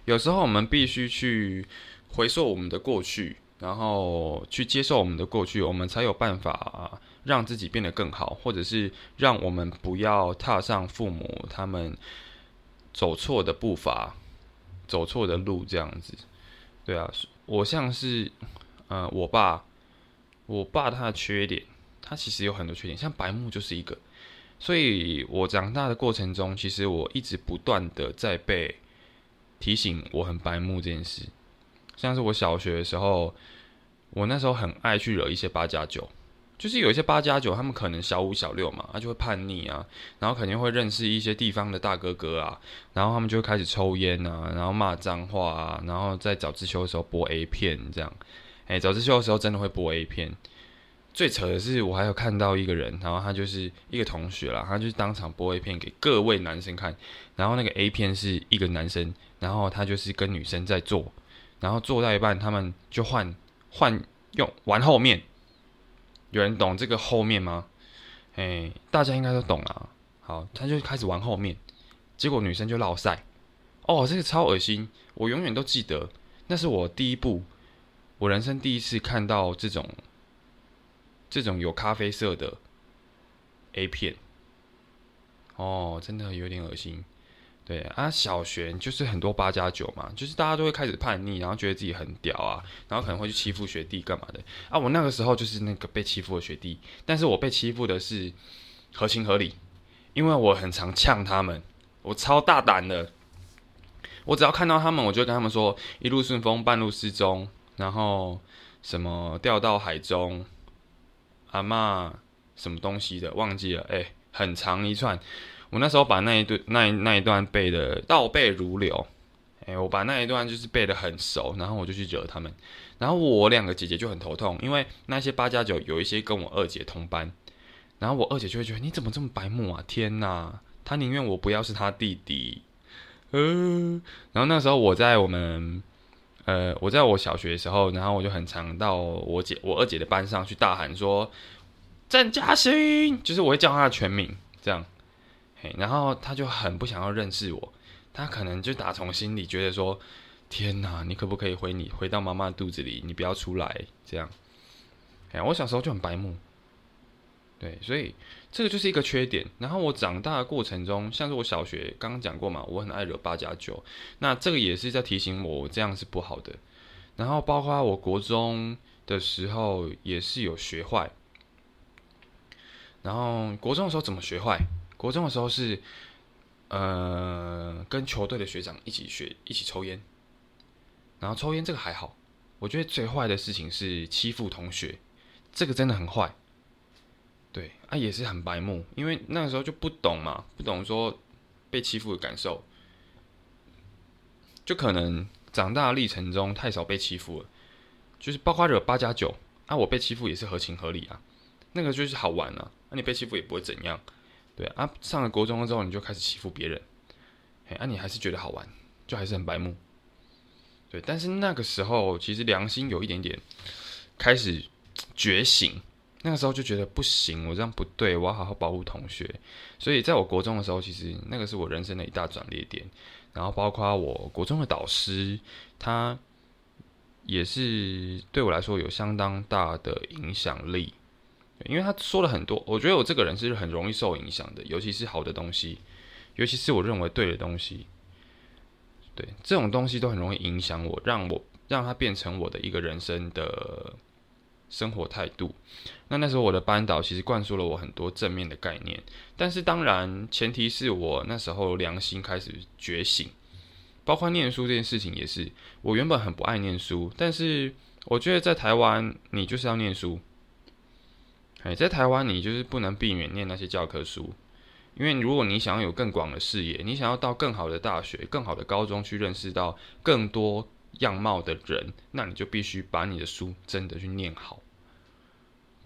[0.06, 1.66] 有时候我们必须去
[2.08, 11.94] 回溯我们的过去，然后去接受我们的过去，我们才有办法让自己变得更好，或者是让我们不要踏上父母他们
[12.94, 14.14] 走错的步伐、
[14.86, 15.62] 走错的路。
[15.62, 16.14] 这样子，
[16.86, 17.12] 对啊，
[17.44, 18.32] 我像是，
[18.88, 19.62] 呃，我爸，
[20.46, 21.62] 我爸他的缺点。
[22.08, 23.98] 他其实有很多缺点，像白目就是一个，
[24.58, 28.76] 所以我长大的过程中，其实我一直不断的在被
[29.60, 31.28] 提醒我很白目这件事。
[31.96, 33.34] 像是我小学的时候，
[34.10, 36.08] 我那时候很爱去惹一些八加九，
[36.56, 39.84] 就是有一些八加九，他们可能小五小六嘛，他就会叛逆啊，
[40.18, 42.58] 然后肯定会认识一些地方的大哥哥啊，
[42.94, 48.10] 然后他们就会开始抽烟啊，然后骂脏话啊，然后在早自修的时候播 A 片这样，
[48.66, 50.34] 哎，早自修的时候真的会播 A 片。
[51.18, 56.94] 最扯的是，我还有看到一个人，然后他就是一个同学啦，他就是当场播 A 片给各位男生看，
[57.34, 61.10] 然后那个 A 片是一个男生，然后他就是跟女生在做，
[61.58, 63.34] 然后做到一半，他们就换
[63.68, 64.00] 换
[64.34, 65.22] 用玩后面，
[66.30, 67.66] 有人懂这个后面吗？
[68.36, 69.88] 哎，大家应该都懂啊。
[70.20, 71.56] 好，他就开始玩后面，
[72.16, 73.24] 结果女生就落塞，
[73.86, 76.10] 哦，这个超恶心，我永远都记得，
[76.46, 77.42] 那是我第一部，
[78.18, 79.84] 我人生第一次看到这种。
[81.30, 82.56] 这种有咖啡色的
[83.74, 84.16] A 片，
[85.56, 87.04] 哦，真的有点恶心。
[87.64, 94.78] 对啊，小学就是很多八加九嘛，就是大家都会开始叛逆，然后觉得自己很屌啊，然后可能会去欺负学弟干嘛的啊。
[94.78, 98.32] 我那个时候就是那个被欺负的学弟，但是我被欺负的是
[98.94, 99.54] 合情合理，
[100.14, 101.62] 因为我很常呛他们，
[102.00, 103.12] 我超大胆的，
[104.24, 108.40] 我只要看到他们，我就跟他们说一路顺风，半路失踪，然后
[108.82, 110.46] 什么掉到海中，
[111.50, 112.12] 阿妈
[112.56, 115.18] 什么东西的忘记了，哎，很长一串。
[115.70, 119.06] 我那时候把那一段那那一段背的倒背如流，
[119.66, 122.50] 哎，我把那一段就是背的很熟，然后我就去惹他们，
[122.98, 127.30] 然后我两个姐姐就很头痛，因为那些八加九有一些跟我二姐同班，
[127.98, 129.84] 然后我二姐就会觉得你怎么这么白目啊？
[129.86, 132.62] 天哪，她宁愿我不要是她弟弟，
[133.32, 134.00] 呃，
[134.32, 135.82] 然后那时候我在我们，
[136.48, 141.30] 呃，我在我小学的时候，然后我就很常到我姐我二姐的班上去大喊说
[142.08, 144.82] 郑嘉欣，就是我会叫她的全名，这样。
[145.60, 147.72] 嘿然后他就很不想要认识我，
[148.14, 150.00] 他可能就打从心里觉得说
[150.48, 154.30] ：“天哪，你可不可以回你回到妈妈肚子里，你不要出来。”这样，
[155.32, 156.34] 哎，我小时候就很白目，
[157.58, 158.14] 对，所以
[158.52, 159.44] 这个就是一个缺点。
[159.58, 163.84] 然后我长大的过程中，像是我小学刚刚讲过嘛，我很爱惹八加九，
[164.20, 166.54] 那这个也是在提醒我这样是不好的。
[167.16, 171.10] 然后包括我国中的时候也是有学坏，
[173.02, 174.60] 然后国中的时候怎么学坏？
[174.96, 175.82] 国中的时候是，
[176.68, 180.00] 呃，跟球队的学长一起学，一起抽烟。
[181.18, 182.16] 然后抽烟这个还好，
[182.60, 185.00] 我觉得最坏的事情是欺负同学，
[185.52, 186.32] 这个真的很坏。
[187.58, 191.18] 对啊，也是很白目，因为那个时候就不懂嘛，不懂说
[191.70, 192.62] 被欺负的感受，
[194.64, 197.48] 就可能长大历程中太少被欺负了，
[198.20, 199.34] 就是包括惹八加九
[199.66, 201.20] 啊，我被欺负也是合情合理啊，
[201.72, 203.98] 那个就是好玩啊，那你被欺负也不会怎样。
[204.54, 206.80] 对啊，上了国中之后你就开始欺负别人，
[207.68, 208.68] 哎，啊，你还是觉得好玩，
[209.08, 209.74] 就还是很白目。
[210.90, 213.36] 对，但是那个时候其实良心有一点点
[214.16, 214.64] 开始
[215.16, 215.82] 觉醒，
[216.22, 219.28] 那个时候就觉得不行，我这样不对，我要好好保护同学。
[219.78, 222.84] 所以在我国中的时候，其实那个是我人生的一大转捩点。
[223.34, 225.38] 然后包括我国中的导师，
[225.78, 226.18] 他
[227.24, 230.92] 也是对我来说有相当大的影响力。
[231.66, 235.78] 因为他说了很多，我觉得我这个人是很容易受影响的，尤其是好的东西，
[236.36, 237.86] 尤其是我认为对的东西，
[239.14, 243.92] 对这种东西都很容易影响我，让我让它变成我的一个人生的
[244.70, 245.54] 生活态度。
[246.08, 249.02] 那那时候我的班导其实灌输了我很多正面的概念，
[249.36, 253.28] 但是当然前提是我那时候良心开始觉醒，
[254.04, 255.50] 包括念书这件事情也是，
[255.82, 257.74] 我原本很不爱念书，但是
[258.06, 260.18] 我觉得在台湾你就是要念书。
[261.64, 264.32] 哎，在台湾，你就是不能避免念那些教科书，
[264.94, 274.60] 因为如果你想要有更广的视野，你想要到更好的大学、更好的高中去认识到更多样貌的人，那你就必须把你的书真的去念好。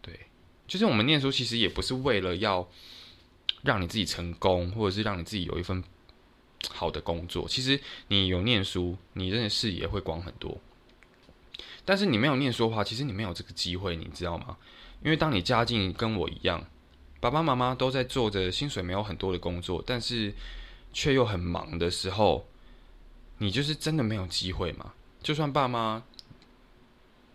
[0.01, 0.27] 对，
[0.67, 2.69] 就是我们念书其实也不是为了要
[3.63, 5.83] 让你自己成功，或者是让你自己有一份
[6.71, 7.49] 好的工作。
[7.49, 10.61] 其实你有念书，你真的视野会广很多。
[11.85, 14.57] 但是你没有念书的话，其实你没有这个机会，你知道吗？
[15.03, 16.65] 因为当你家境跟我一样，
[17.21, 20.33] 爸爸妈妈都在做着薪水没有很多的工作，但是
[20.93, 22.47] 却又很忙的时候，
[23.39, 24.95] 你就是真的没有机会嘛？
[25.23, 26.05] 就算爸妈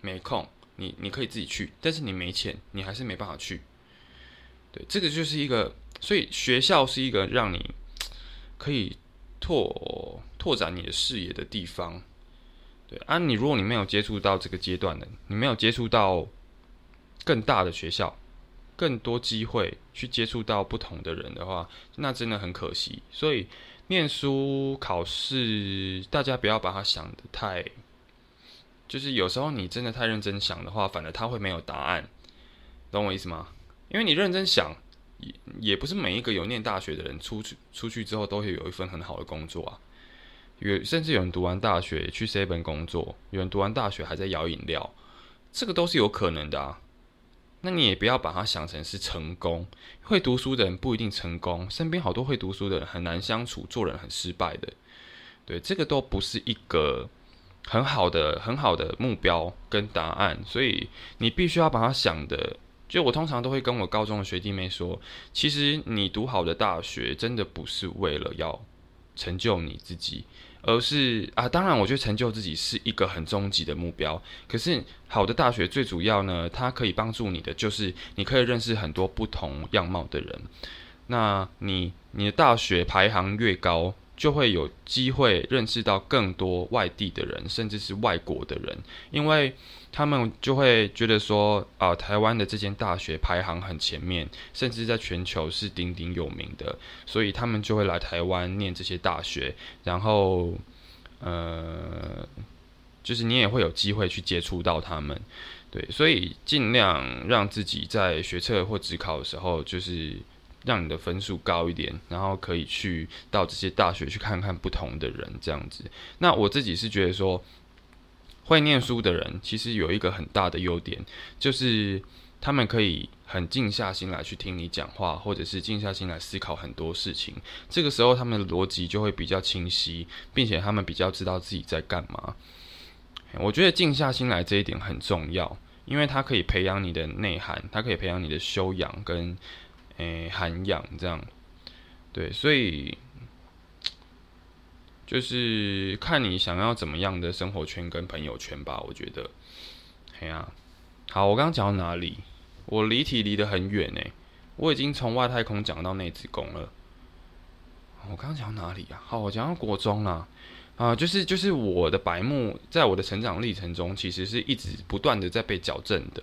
[0.01, 3.61] 没空，你你可以自己去，但是你没钱，你还是没办法去。
[4.71, 7.73] 对，这个就是一个，所以学校是一个让你
[8.57, 8.97] 可以
[9.39, 12.01] 拓拓展你的视野的地方。
[12.87, 16.27] 对啊，你如果你没有接触到这个阶段的，你没有接触到。
[17.25, 18.17] 更大的学校，
[18.77, 23.03] 更多机会去接触到不同的人的话，那真的很可惜。
[23.11, 23.47] 所以，
[23.87, 27.63] 念书考试，大家不要把它想的太，
[28.87, 32.09] 就是有时候你真的太认真想的话，反而他会没有答案，
[32.91, 33.47] 懂我意思吗？
[33.89, 34.75] 因为你认真想，
[35.19, 39.79] 也也不是每一个有念大学的人出去出去之后都会有一份很好的工作啊。
[40.59, 44.93] 有甚至有人读完大学去 seven 工作，有人读完大学还在摇饮料，
[45.53, 46.81] 这个都是有可能的啊。
[47.67, 49.67] 那你也不要把它想成是成功，
[50.01, 54.71] 会读书的人不一定成功，身边好多会读书的人很难相处，做人很失败的，
[55.45, 57.09] 对，这个都不是一个
[57.65, 62.55] 很好的、很好的目标跟答案，所以你必须要把它想的，
[62.87, 65.01] 就我通常都会跟我高中的学弟妹说，
[65.33, 68.63] 其实你读好的大学，真的不是为了要
[69.13, 70.23] 成就你自己。
[70.67, 74.21] 而是啊，当然，我觉得成就自己是一个很终极的目标。
[74.49, 80.41] 可是，好的大学最主要呢，它可以帮助你的，就是你可以认识很多不同样貌的人。
[81.07, 88.75] 那你你的大学排行越高，就会有机会认识到更多外地的人，甚至是外国的人，
[89.11, 89.53] 因为
[89.91, 99.53] 他们就会觉得说，啊，台湾的这间大学排行很前面，甚至在全球是鼎鼎有名的，所以他们就会来台湾念这些大学，
[99.83, 100.55] 然后，
[101.19, 102.27] 呃，
[103.03, 105.21] 就是你也会有机会去接触到他们，
[105.69, 110.17] 对，所以尽量让自己在学测或职考的时候，就是。
[110.67, 115.85] 让你的分数高一点，然后可以去到这些大学去看看不同的人，这样子。
[116.19, 117.41] 那我自己是觉得说，
[118.43, 121.03] 会念书的人其实有一个很大的优点，
[121.39, 122.01] 就是
[122.41, 127.33] 他们可以很静下心来去听你讲话，或者是静下心来思考很多事情。
[127.69, 132.35] 这个时候，他们的逻辑就会比较清晰，并且他们比较知道自己在干嘛。
[133.39, 139.37] 我觉得静下心来这一点很重要，因为它可以培养你的内涵，它可以培养你的修养跟。
[139.97, 141.23] 诶，涵养这样，
[142.13, 142.97] 对，所以
[145.05, 148.79] 就是看你想要怎么样的生活圈跟朋友圈吧。
[148.87, 149.29] 我觉得，
[150.19, 150.51] 哎呀，
[151.09, 152.17] 好，我刚刚讲到哪里？
[152.65, 154.11] 我离题离得很远诶，
[154.57, 156.71] 我已经从外太空讲到内子宫了。
[158.09, 159.01] 我刚刚讲到哪里啊？
[159.05, 160.27] 好，我讲到国中啦。
[160.77, 166.21] 啊，就是就是我的白目，在我的成长历程中，其实是一直不断的在被矫正的。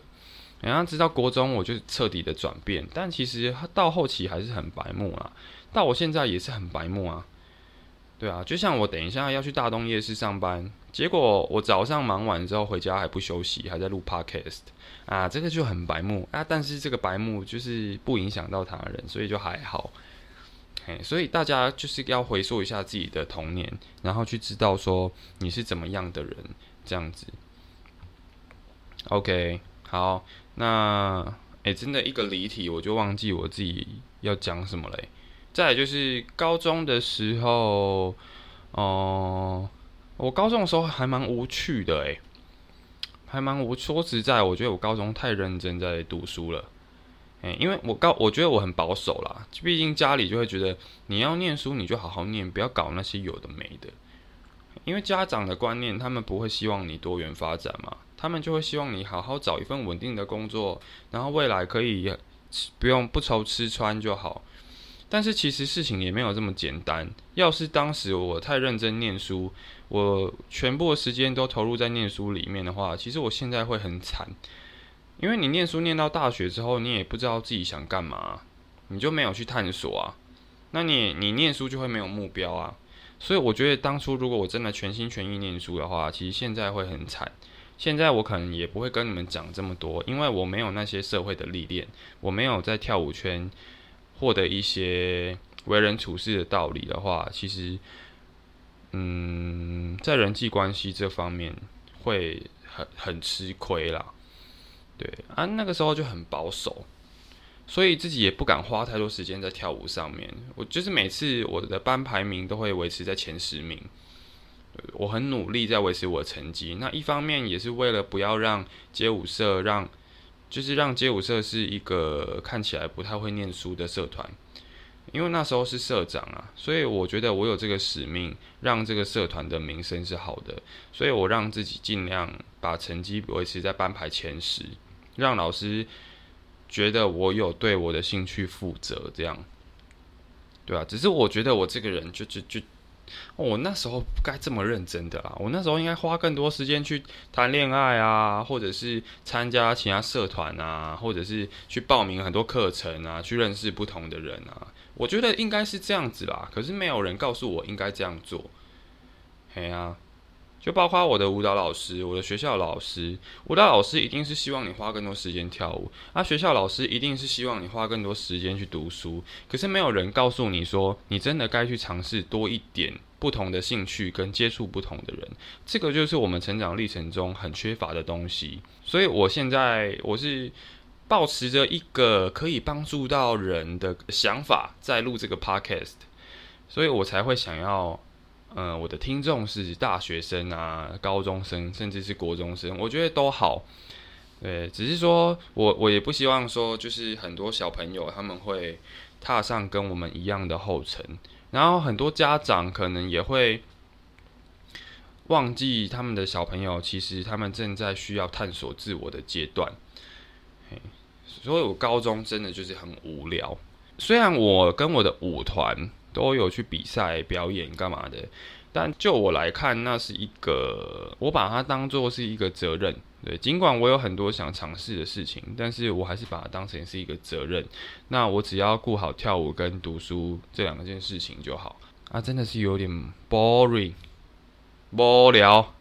[0.64, 5.32] 然后直到国中，我就彻底的转变，但其实到后期还是很白目啊。
[5.72, 7.26] 到我现在也是很白目啊。
[8.16, 14.60] 对啊，就像我等一下要去大东夜市上班，结果我早上忙完之后回家还不休息，还在录 podcast
[15.04, 16.42] 啊，这个就很白目啊。
[16.48, 19.90] 但是这个白目就是不影响到他人，所以就还好。
[20.86, 26.36] 嘿，所以大家就是要回溯一下自己的童年，然后去知道说你是怎么样的人，
[26.84, 27.26] 这样子。
[29.08, 30.24] OK，好。
[30.56, 33.86] 那诶，真的一个离题，我就忘记我自己
[34.20, 35.08] 要讲什么嘞。
[35.52, 38.14] 再就是高中的时候，
[38.72, 39.68] 哦，
[40.16, 42.20] 我高中的时候还蛮无趣的诶，
[43.26, 43.74] 还蛮无。
[43.74, 46.64] 说实在，我觉得我高中太认真在读书了。
[47.42, 49.46] 诶，因为我高，我觉得我很保守啦。
[49.62, 53.88] 毕竟家里就会觉得你要念书，你就好好念，不要搞那些有的没的。
[54.84, 57.96] 因为家长的观念，他们不会希望你多元发展嘛。
[58.24, 62.10] 他们就会希望你好好找一份稳定的工作，然后未来可以
[62.78, 64.42] 不用不愁吃穿就好。
[65.10, 67.10] 但是其实事情也没有这么简单。
[67.34, 69.52] 要是当时我太认真念书，
[69.88, 74.26] 我全部的时间都投入在念书里面的话，其实我现在会很惨。
[75.18, 78.40] 因为你念书念到大学之后，你也不知道自己想干嘛，
[78.88, 80.16] 你就没有去探索啊。
[80.70, 82.74] 那你你念书就会没有目标啊。
[83.20, 87.30] 所以我觉得当初如果我真的全心全意念书的话，其实现在会很惨。
[87.76, 91.86] 现在我可能也不会跟你们讲这么多，因为我没有那些社会的历练，
[92.20, 93.50] 我没有在跳舞圈
[94.18, 97.78] 获得一些为人处事的道理的话，其实，
[98.92, 101.54] 嗯，在人际关系这方面
[102.02, 104.12] 会很很吃亏啦。
[104.96, 106.86] 对啊，那个时候就很保守，
[107.66, 110.32] 所以自己也不敢花太多时间在跳舞上面。
[110.54, 113.82] 我就是每次我的班排名都会维持在前十名。
[114.94, 119.88] 我很努力在维持我的成绩，那一方面也是为了不要让街舞社让，
[120.50, 124.28] 就是让街舞社是一个看起来不太会念书的社团，
[125.12, 130.60] 因为那时候是社长啊，所以我觉得我有这个使命，让这个社团的名声是好的，
[130.92, 134.64] 所以我让自己尽量把成绩维持在班排前十，
[135.16, 135.86] 让老师
[136.68, 139.44] 觉得我有对我的兴趣负责，这样，
[140.66, 142.60] 对啊，只是我觉得我这个人就就就。
[143.36, 154.68] 我那时候不该这么认真的啦，我那时候应该花更多时间去谈恋爱啊，或者是参加其他社团啊，或者是去报名很多课程啊，去认识不同的人啊。
[154.94, 158.50] 我觉得应该是这样子啦，可是没有人告诉我应该这样做。
[159.54, 159.96] 嘿啊。
[160.64, 169.22] 就包括我的舞蹈老师，我的学校老师，舞蹈老师一定是希望你花更多时间跳舞，啊，学校老师一定是希望你花更多时间去读书。
[169.46, 175.30] 可是没有人告诉你说，你真的该去尝试多一点不同的兴趣跟接触不同的人。
[175.66, 178.62] 这个就是我们成长历程中很缺乏的东西。
[178.82, 180.50] 所以我现在我是
[181.06, 185.96] 保持着一个可以帮助到人的想法，在录这个 podcast，
[186.70, 188.00] 所以我才会想要。
[188.56, 193.64] 嗯，我的听众是大学生啊、高中生，甚至是国中生，我觉得都好。
[194.40, 198.78] 对，只是说我我也不希望说，就是很多小朋友他们会
[199.20, 201.04] 踏上跟我们一样的后尘，
[201.50, 203.64] 然后很多家长可能也会
[205.26, 209.72] 忘记他们的小朋友，其实他们正在需要探索自我的阶段。
[211.26, 213.58] 所以，我高中真的就是很无聊。
[213.98, 215.90] 虽然我跟我的舞团。
[216.14, 218.16] 都有去比赛表演干嘛的。
[218.72, 222.96] 但就我来看，那是一个我把它当做是一个责任。
[223.24, 227.64] 对，尽管我有很多想尝试的事情，但是我还是把它当成是一个责任。
[228.08, 231.80] 那我只要顾好跳舞跟读书这两件事情就好。
[232.10, 232.90] 啊，真的是有点
[233.30, 233.92] boring，
[234.90, 235.72] 无聊。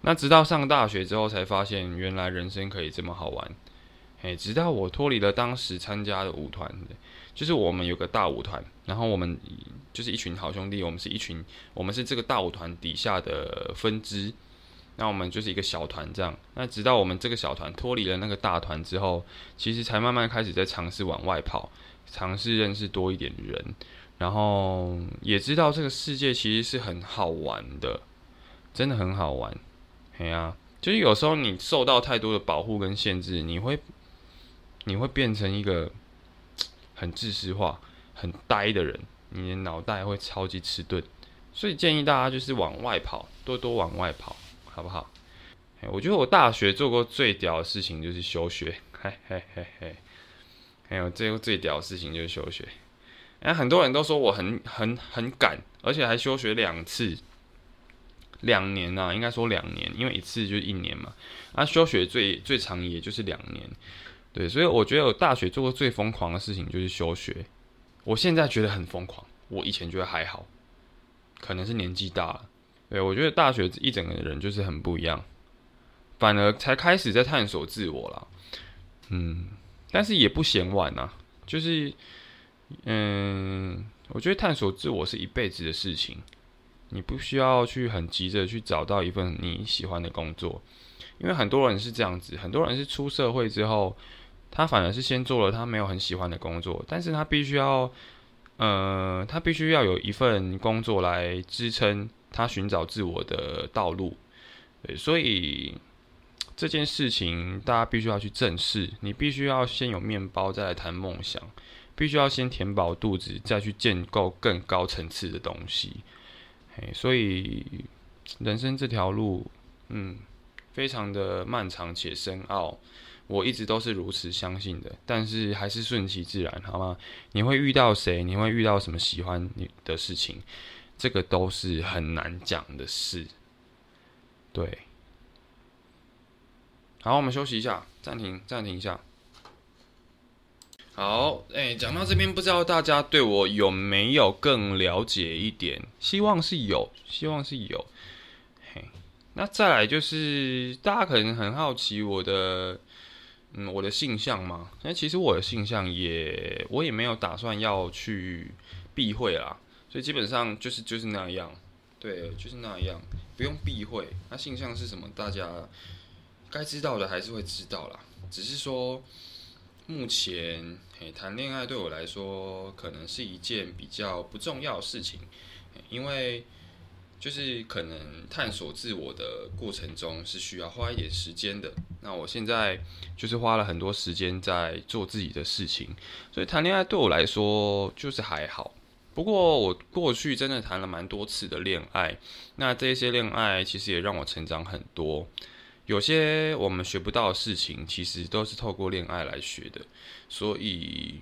[0.00, 3.50] 那直到上大学之后，才发现原来人生可以这么好玩。
[4.22, 6.72] 嘿，直到我脱离了当时参加的舞团，
[7.34, 9.38] 就是我们有个大舞团，然后我们。
[9.92, 14.32] 就是一群好兄弟，我们是一群，我们是这个大舞团底下的分支，
[14.96, 16.34] 那我们就是一个小团这样。
[16.54, 19.22] 那直到我们这个小团脱离了那个大团之后，
[19.58, 21.70] 其实才慢慢开始在尝试往外跑，
[22.06, 23.74] 尝试认识多一点人，
[24.16, 28.00] 然后也知道这个世界其实是很好玩的，
[28.72, 29.54] 真的很好玩。
[30.16, 33.78] 哎呀，就是有时候你受到太多的保护跟限制，你会
[34.84, 35.90] 你会变成一个
[36.94, 37.80] 很自私化、
[38.14, 38.98] 很呆的人。
[39.34, 41.02] 你的脑袋会超级迟钝，
[41.54, 45.10] 所以建议大家就是往外跑，多多往外跑，好不好？
[45.90, 49.96] 我觉得我大学做过最屌的事情就是休学，嘿嘿嘿嘿。
[50.88, 52.68] 还有最最屌的事情就是休学。
[53.40, 57.16] 哎，很多人都说我很很很赶，而且还休学两次，
[58.42, 61.14] 两年啊，应该说两年，因为一次就是一年嘛。
[61.54, 63.68] 啊，休学最最长也就是两年，
[64.32, 67.44] 对，所以我觉得我大学做过最疯狂的事情就是休学。
[68.04, 70.46] 我现在觉得很疯狂，我以前觉得还好，
[71.38, 72.48] 可能是年纪大了。
[72.88, 75.22] 对我觉得大学一整个人就是很不一样，
[76.18, 78.26] 反而才开始在探索自我了。
[79.10, 79.48] 嗯，
[79.90, 81.10] 但是也不嫌晚呐，
[81.44, 81.92] 就是
[82.84, 86.16] 嗯，我觉得探索自我是一辈子的事情，
[86.88, 90.62] 你不需要去很急着去找到一份你喜欢的工作，
[91.18, 93.94] 因为很多人是这样子，很多人是出社会之后。
[94.54, 97.90] 他反而是先做了他没有很喜欢的工作，但是他必须要，
[98.58, 104.14] 呃，他必须要有一份工作来支撑他寻找自我的道路。
[104.82, 105.74] 对，所以
[106.54, 108.90] 这件事情大家必须要去正视。
[109.00, 111.42] 你必须要先有面包，再来谈梦想；
[111.94, 116.02] 必须要先填饱肚子，再去建构更高层次的东西。
[116.92, 117.64] 所以
[118.38, 119.50] 人生这条路，
[119.88, 120.18] 嗯，
[120.74, 122.78] 非常的漫长且深奥。
[123.28, 126.98] 我一直都是如此相信的，但是还是顺其自然，好吗？
[127.32, 128.22] 你会遇到谁？
[128.22, 130.42] 你会遇到什么喜欢你的事情？
[130.98, 133.26] 这个都是很难讲的事。
[134.52, 134.80] 对，
[137.00, 139.00] 好，我们休息一下，暂停，暂停一下。
[140.94, 145.80] 好，哎，讲到这边，不知道大家对我有没有更了解一点？
[145.98, 147.86] 希望是有，希望是有。
[148.74, 148.84] 嘿，
[149.32, 152.78] 那再来就是，大家可能很好奇我的。
[153.54, 158.50] 嗯，我的性向吗，那其实我的性向也，我也没有打算要去
[158.94, 159.58] 避讳啦，
[159.90, 161.54] 所以基本上就是就是那样，
[162.00, 163.00] 对，就是那样，
[163.36, 164.08] 不用避讳。
[164.30, 165.08] 那性向是什么？
[165.14, 165.68] 大家
[166.50, 169.02] 该知道的还是会知道啦，只是说
[169.86, 175.20] 目前，嘿，谈恋爱对我来说可能是一件比较不重要的事情，
[175.90, 176.44] 因为。
[177.22, 181.72] 就是可能探索自我的过程中是需要花一点时间的。
[182.00, 182.80] 那我现在
[183.16, 185.94] 就是花了很多时间在做自己的事情，
[186.32, 188.74] 所以谈恋爱对我来说就是还好。
[189.14, 192.18] 不过我过去真的谈了蛮多次的恋爱，
[192.56, 195.28] 那这些恋爱其实也让我成长很多。
[195.86, 199.80] 有些我们学不到的事情，其实都是透过恋爱来学的。
[200.28, 201.20] 所以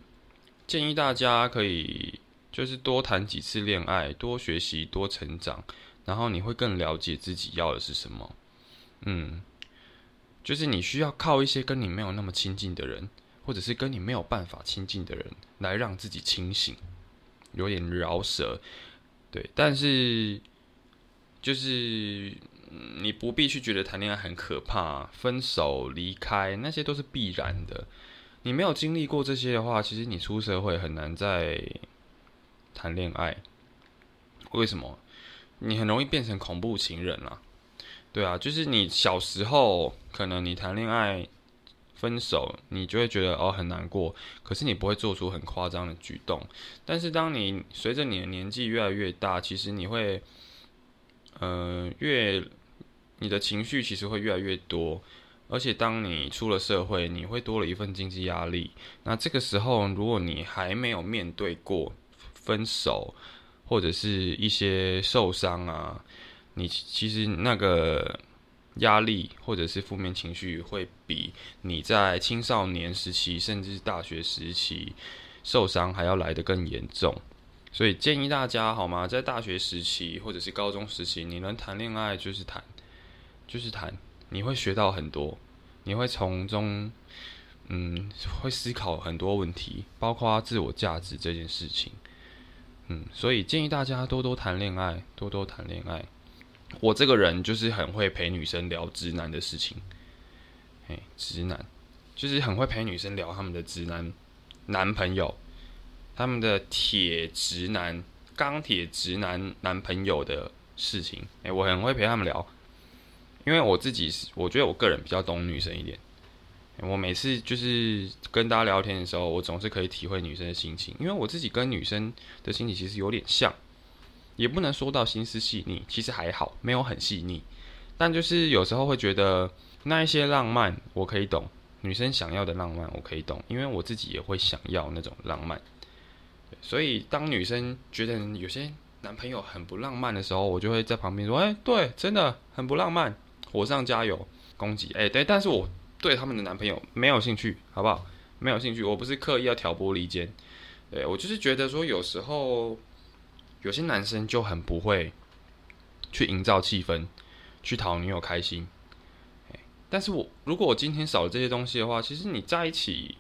[0.66, 2.18] 建议大家可以
[2.50, 5.62] 就是多谈几次恋爱，多学习，多成长。
[6.05, 8.35] 然后你会更了解自己要的是什么，
[9.03, 9.42] 嗯，
[10.42, 13.09] 就是你需要靠一些跟你没有那么亲近的人，
[13.44, 16.77] 或者是跟你没有办法亲近的人，来让自己清醒，
[17.53, 18.61] 有点饶舌，
[19.31, 20.40] 对，但是
[21.40, 22.35] 就是
[23.01, 27.87] 你不必去觉得谈恋爱很可怕，分手离开那些都是必然的。
[28.42, 31.63] 你没有经历过这些的话，其实你出社会很难再
[32.75, 33.37] 谈恋爱，
[34.53, 34.98] 为什么？
[35.61, 37.40] 你很容易变成恐怖情人了，
[38.13, 41.27] 对啊，就是你小时候可能你谈恋爱
[41.94, 46.44] 分手，你就会觉得哦很难过，可是你不会做出很夸张的举动。
[46.85, 50.23] 但是当你随着你的年纪越来越大，其实你会，
[51.38, 52.42] 呃，越
[53.19, 55.02] 你的情绪其实会越来越多，
[55.48, 58.71] 而且当你出了社会，你会多了一份经济压力。
[59.04, 61.92] 那这个时候，如果你还没有面对过
[62.33, 63.15] 分手，
[63.71, 66.04] 或者是一些受伤啊，
[66.54, 68.18] 你其实那个
[68.79, 74.92] 压力或者是负面情绪会比你在青少年时期甚至是大学时期
[75.44, 77.14] 受伤还要来得更严重。
[77.71, 79.06] 所以建议大家好吗？
[79.06, 82.60] 在大学时期或者是高中时期，你能谈恋爱就是谈，
[83.46, 83.96] 就是谈，
[84.31, 85.38] 你会学到很多，
[85.85, 86.90] 你会从中，
[87.68, 88.10] 嗯，
[88.42, 91.92] 会思考很多问题，包括自我价值这件事情。
[92.92, 96.04] 嗯，所以建议大家多多谈恋爱，多多谈恋爱。
[96.80, 99.76] 我这个人就是很会陪女生聊直男的事情，
[100.88, 101.64] 哎，直男
[102.16, 104.12] 就是很会陪女生聊他们的直男
[104.66, 105.32] 男朋友。
[106.16, 108.02] 他们的铁直男、
[108.36, 112.44] 钢铁直男男朋友的事情，哎，我很会陪他们聊，
[113.46, 115.96] 因为我自己是，我觉得我个人比较懂女生一点。
[116.83, 122.12] 我每次就是跟大家聊天的时候，我总是可以体会女生的心情，因为我自己跟女生
[122.42, 123.52] 的心情其实有点像，
[124.37, 127.42] 也不能说到心思细腻，其实还好，没有很细腻，
[127.98, 129.50] 但就是有时候会觉得
[129.85, 131.48] 那一些浪漫我可以懂，
[131.83, 135.60] 女生想要的浪漫我可以懂，因为我自己也会想要那种浪漫。
[136.62, 138.72] 所以，当女生觉得有些
[139.02, 143.16] 男朋友很不浪漫的时候，我就会在旁边说：“哎，对，真的很不浪漫，
[143.52, 144.26] 火上加油，
[144.56, 145.68] 攻击。”哎，对，但是我
[146.01, 148.07] 对他们的男朋友没有兴趣，好不好？
[148.38, 150.33] 没有兴趣，我不是刻意要挑拨离间，
[150.90, 152.79] 对我就是觉得说，有时候
[153.63, 155.13] 有些男生就很不会
[156.11, 157.07] 去营造气氛，
[157.63, 158.67] 去讨女友开心。
[159.88, 163.17] 但是我如果我今天少了这些东西的话，其实你在一起。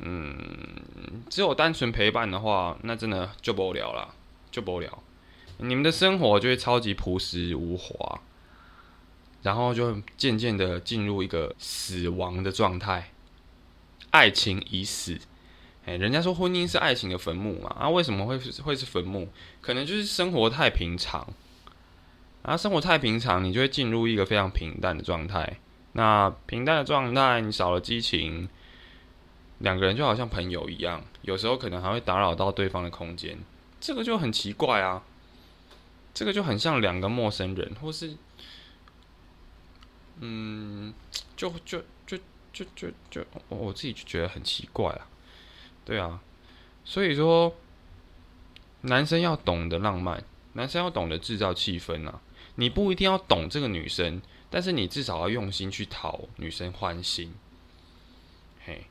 [0.00, 4.14] 嗯，只有单纯陪伴的话，那真的就不聊了，
[4.48, 5.02] 就不聊。
[5.56, 8.20] 你们的生活就会超级朴实无华，
[9.42, 13.10] 然后就渐渐的进入一个死亡的状态，
[14.10, 15.18] 爱情已死。
[15.86, 19.28] 哎，人家说婚姻是爱情的坟墓嘛，啊，为什么会会是坟墓？
[19.60, 21.26] 可能就是生活太平常，
[22.42, 25.58] 啊，生活太平常，你就会进入一个非常平淡的状态。
[25.92, 28.48] 那平淡的状态，你少了激情。
[29.60, 33.36] 两个人就好像朋友一样，有时候可能还会打扰到对方的空间，
[33.80, 35.02] 这个就很奇怪啊。
[36.14, 38.14] 这个就很像两个陌生人，或是，
[40.20, 40.92] 嗯，
[41.36, 42.18] 就就就
[42.52, 45.06] 就就就我自己就觉得很奇怪啊。
[45.84, 46.20] 对啊，
[46.84, 47.54] 所以说，
[48.82, 52.20] 男生要懂得浪漫，男生要懂得制造气氛啊。
[52.56, 57.32] 你不一定要懂这个女生，但是你至少要用心去讨女生欢心。
[58.64, 58.84] 嘿。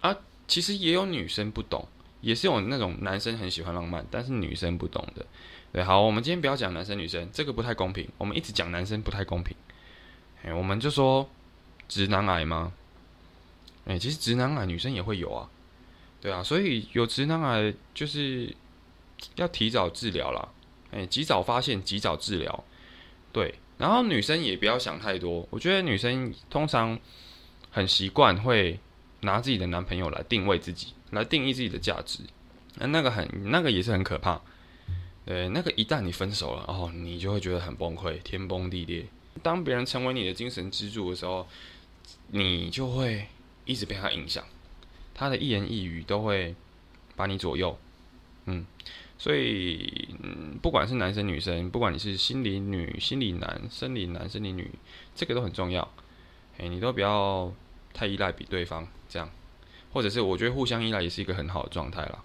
[0.00, 0.16] 啊，
[0.46, 1.88] 其实也有女生不懂，
[2.20, 5.26] 也是有那种男生很喜欢浪漫，但是女生不懂的。
[5.72, 8.08] 对，好，我们今天不要讲男生女生，这个不太公平。
[8.16, 9.56] 我们一直讲男生不太公平，
[10.42, 11.28] 哎，我们就说
[11.88, 12.72] 直男癌吗？
[13.86, 15.48] 哎，其实直男癌女生也会有啊，
[16.20, 18.54] 对啊，所以有直男癌就是
[19.36, 20.48] 要提早治疗啦，
[20.90, 22.64] 哎，及早发现，及早治疗。
[23.32, 26.98] 对，然后女生也不要想太多，我觉得女生通常
[27.70, 28.78] 很习惯会。
[29.22, 32.20] 拿自己的男朋友来定位自己，来定义自己的价值，
[32.76, 34.40] 那那个很，那个也是很可怕。
[35.26, 39.04] 对，那个一旦你分手了，哦，你就会觉得很崩溃，天崩地裂。
[39.42, 41.46] 当别人成为你的精神支柱的时候，
[42.28, 43.26] 你就会
[43.64, 44.44] 一直被他影响，
[45.14, 46.54] 他的一言一语都会
[47.16, 47.78] 把你左右。
[48.46, 48.64] 嗯，
[49.18, 54.70] 所以，嗯，不管是男生女生，不管你是心理女、心理男、生理男、生理女，
[55.14, 55.86] 这个都很重要。
[56.56, 57.52] 哎，你都不要
[57.92, 58.88] 太依赖比对方。
[59.08, 59.30] 这样，
[59.92, 62.24] 或者是我觉得互相依赖也是一个很好的状态啦。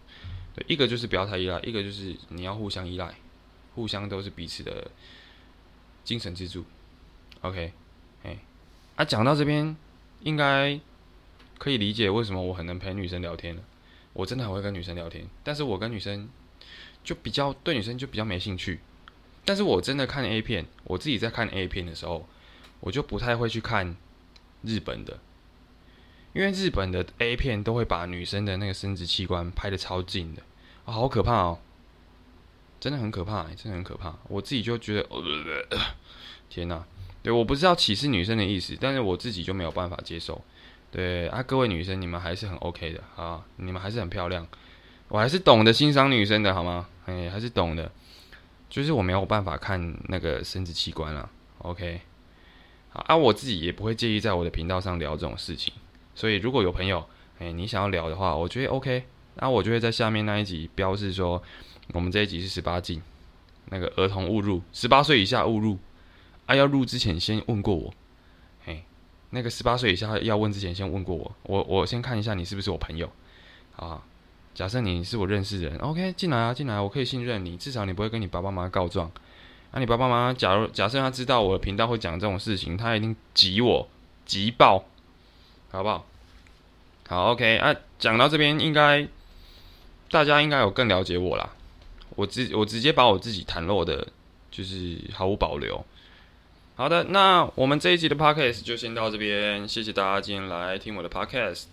[0.55, 3.13] 对，一个就是不要太依赖，一个就是你要互相依赖，
[3.75, 4.91] 互相都是彼此的
[6.03, 6.63] 精神支柱。
[7.43, 7.73] OK，
[8.23, 8.37] 哎，
[8.95, 9.75] 啊，讲到这边，
[10.21, 10.79] 应该
[11.57, 13.61] 可以理解为什么我很能陪女生聊天了。
[14.13, 16.29] 我真的很会跟女生聊天，但是我跟女生
[17.03, 18.79] 就比较对女生就比较没兴趣。
[19.43, 22.25] 但是我真的看 A 片，我自己在看 A 片的时候，
[22.79, 23.97] 我就不太会去看
[24.61, 25.19] 日本的。
[26.31, 30.41] 因为日本的 A 片都会把女生的那个生殖器官拍的超近的，
[30.85, 31.59] 啊，好可怕哦！
[32.79, 34.15] 真的很可怕，真的很可怕。
[34.29, 35.09] 我自己就觉得，
[36.49, 36.85] 天哪！
[37.23, 40.39] 对我不知道歧视女生的意思，但是我自己就没有办法接受。
[40.91, 44.45] 对啊，各位女生，你们还是很 OK 的啊，你们还是很漂亮，
[45.07, 46.87] 我还是懂得欣赏女生的好吗？
[47.05, 47.91] 哎，还是懂的，
[48.69, 51.27] 就是我没有办法看那个生殖器官了。
[51.59, 52.01] OK，
[52.91, 55.73] 啊，我自己也不会介意在我的频道上聊这种事情。
[56.13, 57.03] 所以如果有朋友，
[57.39, 59.03] 哎，你想要聊的话，我觉得 OK，
[59.35, 61.41] 那我就会在下面那一集标示说，
[61.93, 63.01] 我们这一集是十八禁，
[63.69, 65.79] 那个儿童误入，十八岁以下误入，
[66.45, 67.93] 啊，要入之前先问过我，
[68.65, 68.83] 嘿，
[69.29, 73.09] 那个十八岁以下要问之前先问过我，我我先看一下你是不是我朋友，
[73.75, 74.01] 啊，
[74.53, 79.11] 假设你是我认识的人，OK，进来啊，进来，我可以信任你，至少你不会跟你爸爸妈妈告状，
[79.71, 83.87] 那你爸爸妈妈假如假设他知道我的频道会讲这种事情，他一定急我，
[84.25, 84.85] 急爆。
[85.71, 86.05] 好不好？
[87.07, 89.07] 好，OK 啊，讲到这边，应该
[90.11, 91.49] 大家应该有更了解我啦。
[92.15, 94.07] 我直我直接把我自己袒露的，
[94.51, 95.83] 就是毫无保留。
[96.75, 101.65] 好的，那我们这一集的 podcast 就先到这边，谢谢大家今天来听我的 podcast。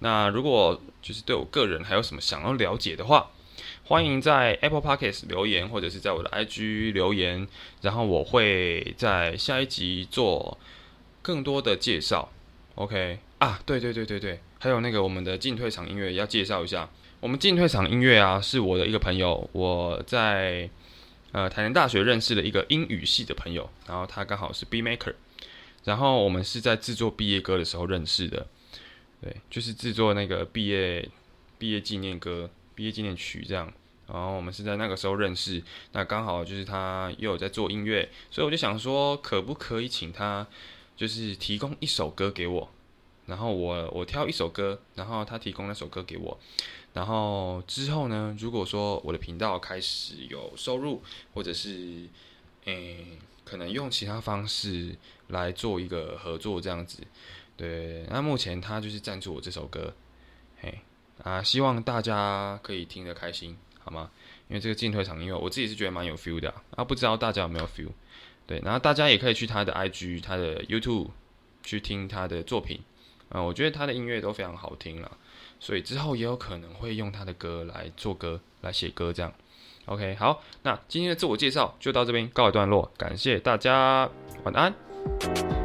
[0.00, 3.30] 那如果就是对我个人还有什么想要了解的话，
[3.86, 7.48] 欢迎在 Apple Podcast 留言，或者是在我的 IG 留言，
[7.80, 10.58] 然后我会在下一集做
[11.22, 12.30] 更多的介绍。
[12.74, 16.90] OK 啊，对对对对对，还有那个我们的进退场音乐要介绍一下。
[17.20, 20.68] 我们进退场音乐啊，是我的一个朋友，我在。
[21.34, 25.14] 呃，台南大学认识了一个英语系的朋友，然后他刚好是 B Maker，
[25.82, 28.46] 然后我们是在制作毕业歌的时候认识的，
[29.20, 31.08] 对，就是制作那个毕业
[31.58, 33.72] 毕业纪念歌、毕业纪念曲这样，
[34.06, 35.60] 然后我们是在那个时候认识，
[35.90, 40.46] 那刚好就是他又有在做音乐，所以我就想说，可不可以请他
[40.96, 42.70] 就是提供一首歌给我，
[43.26, 46.38] 然后我我挑一首歌，然后他提供那首歌给我。
[46.92, 48.36] 然后之后呢？
[48.38, 51.02] 如果说我的频道开始有收入，
[51.32, 52.08] 或者是
[52.66, 54.96] 诶，可能用其他方式
[55.28, 57.02] 来做一个合作这样子，
[57.56, 58.06] 对。
[58.08, 59.92] 那目前他就是赞助我这首歌，
[60.60, 60.78] 嘿
[61.24, 64.10] 啊，希望大家可以听得开心，好吗？
[64.48, 67.90] 因为这个进退场音乐，我自己是觉得蛮有 feel 的啊，不知道大家有没有 feel？
[68.46, 71.08] 对，然后大家也可以去他的 IG、他的 YouTube
[71.64, 72.80] 去听他的作品，
[73.30, 75.10] 嗯，我觉得他的音乐都非常好听了。
[75.60, 79.32] 所以之后也有可能会用他的歌来做歌、来写歌这样。
[79.86, 84.08] OK，好，那今天的自我介绍就到这边告一段落，感谢大家，
[84.44, 85.63] 晚安。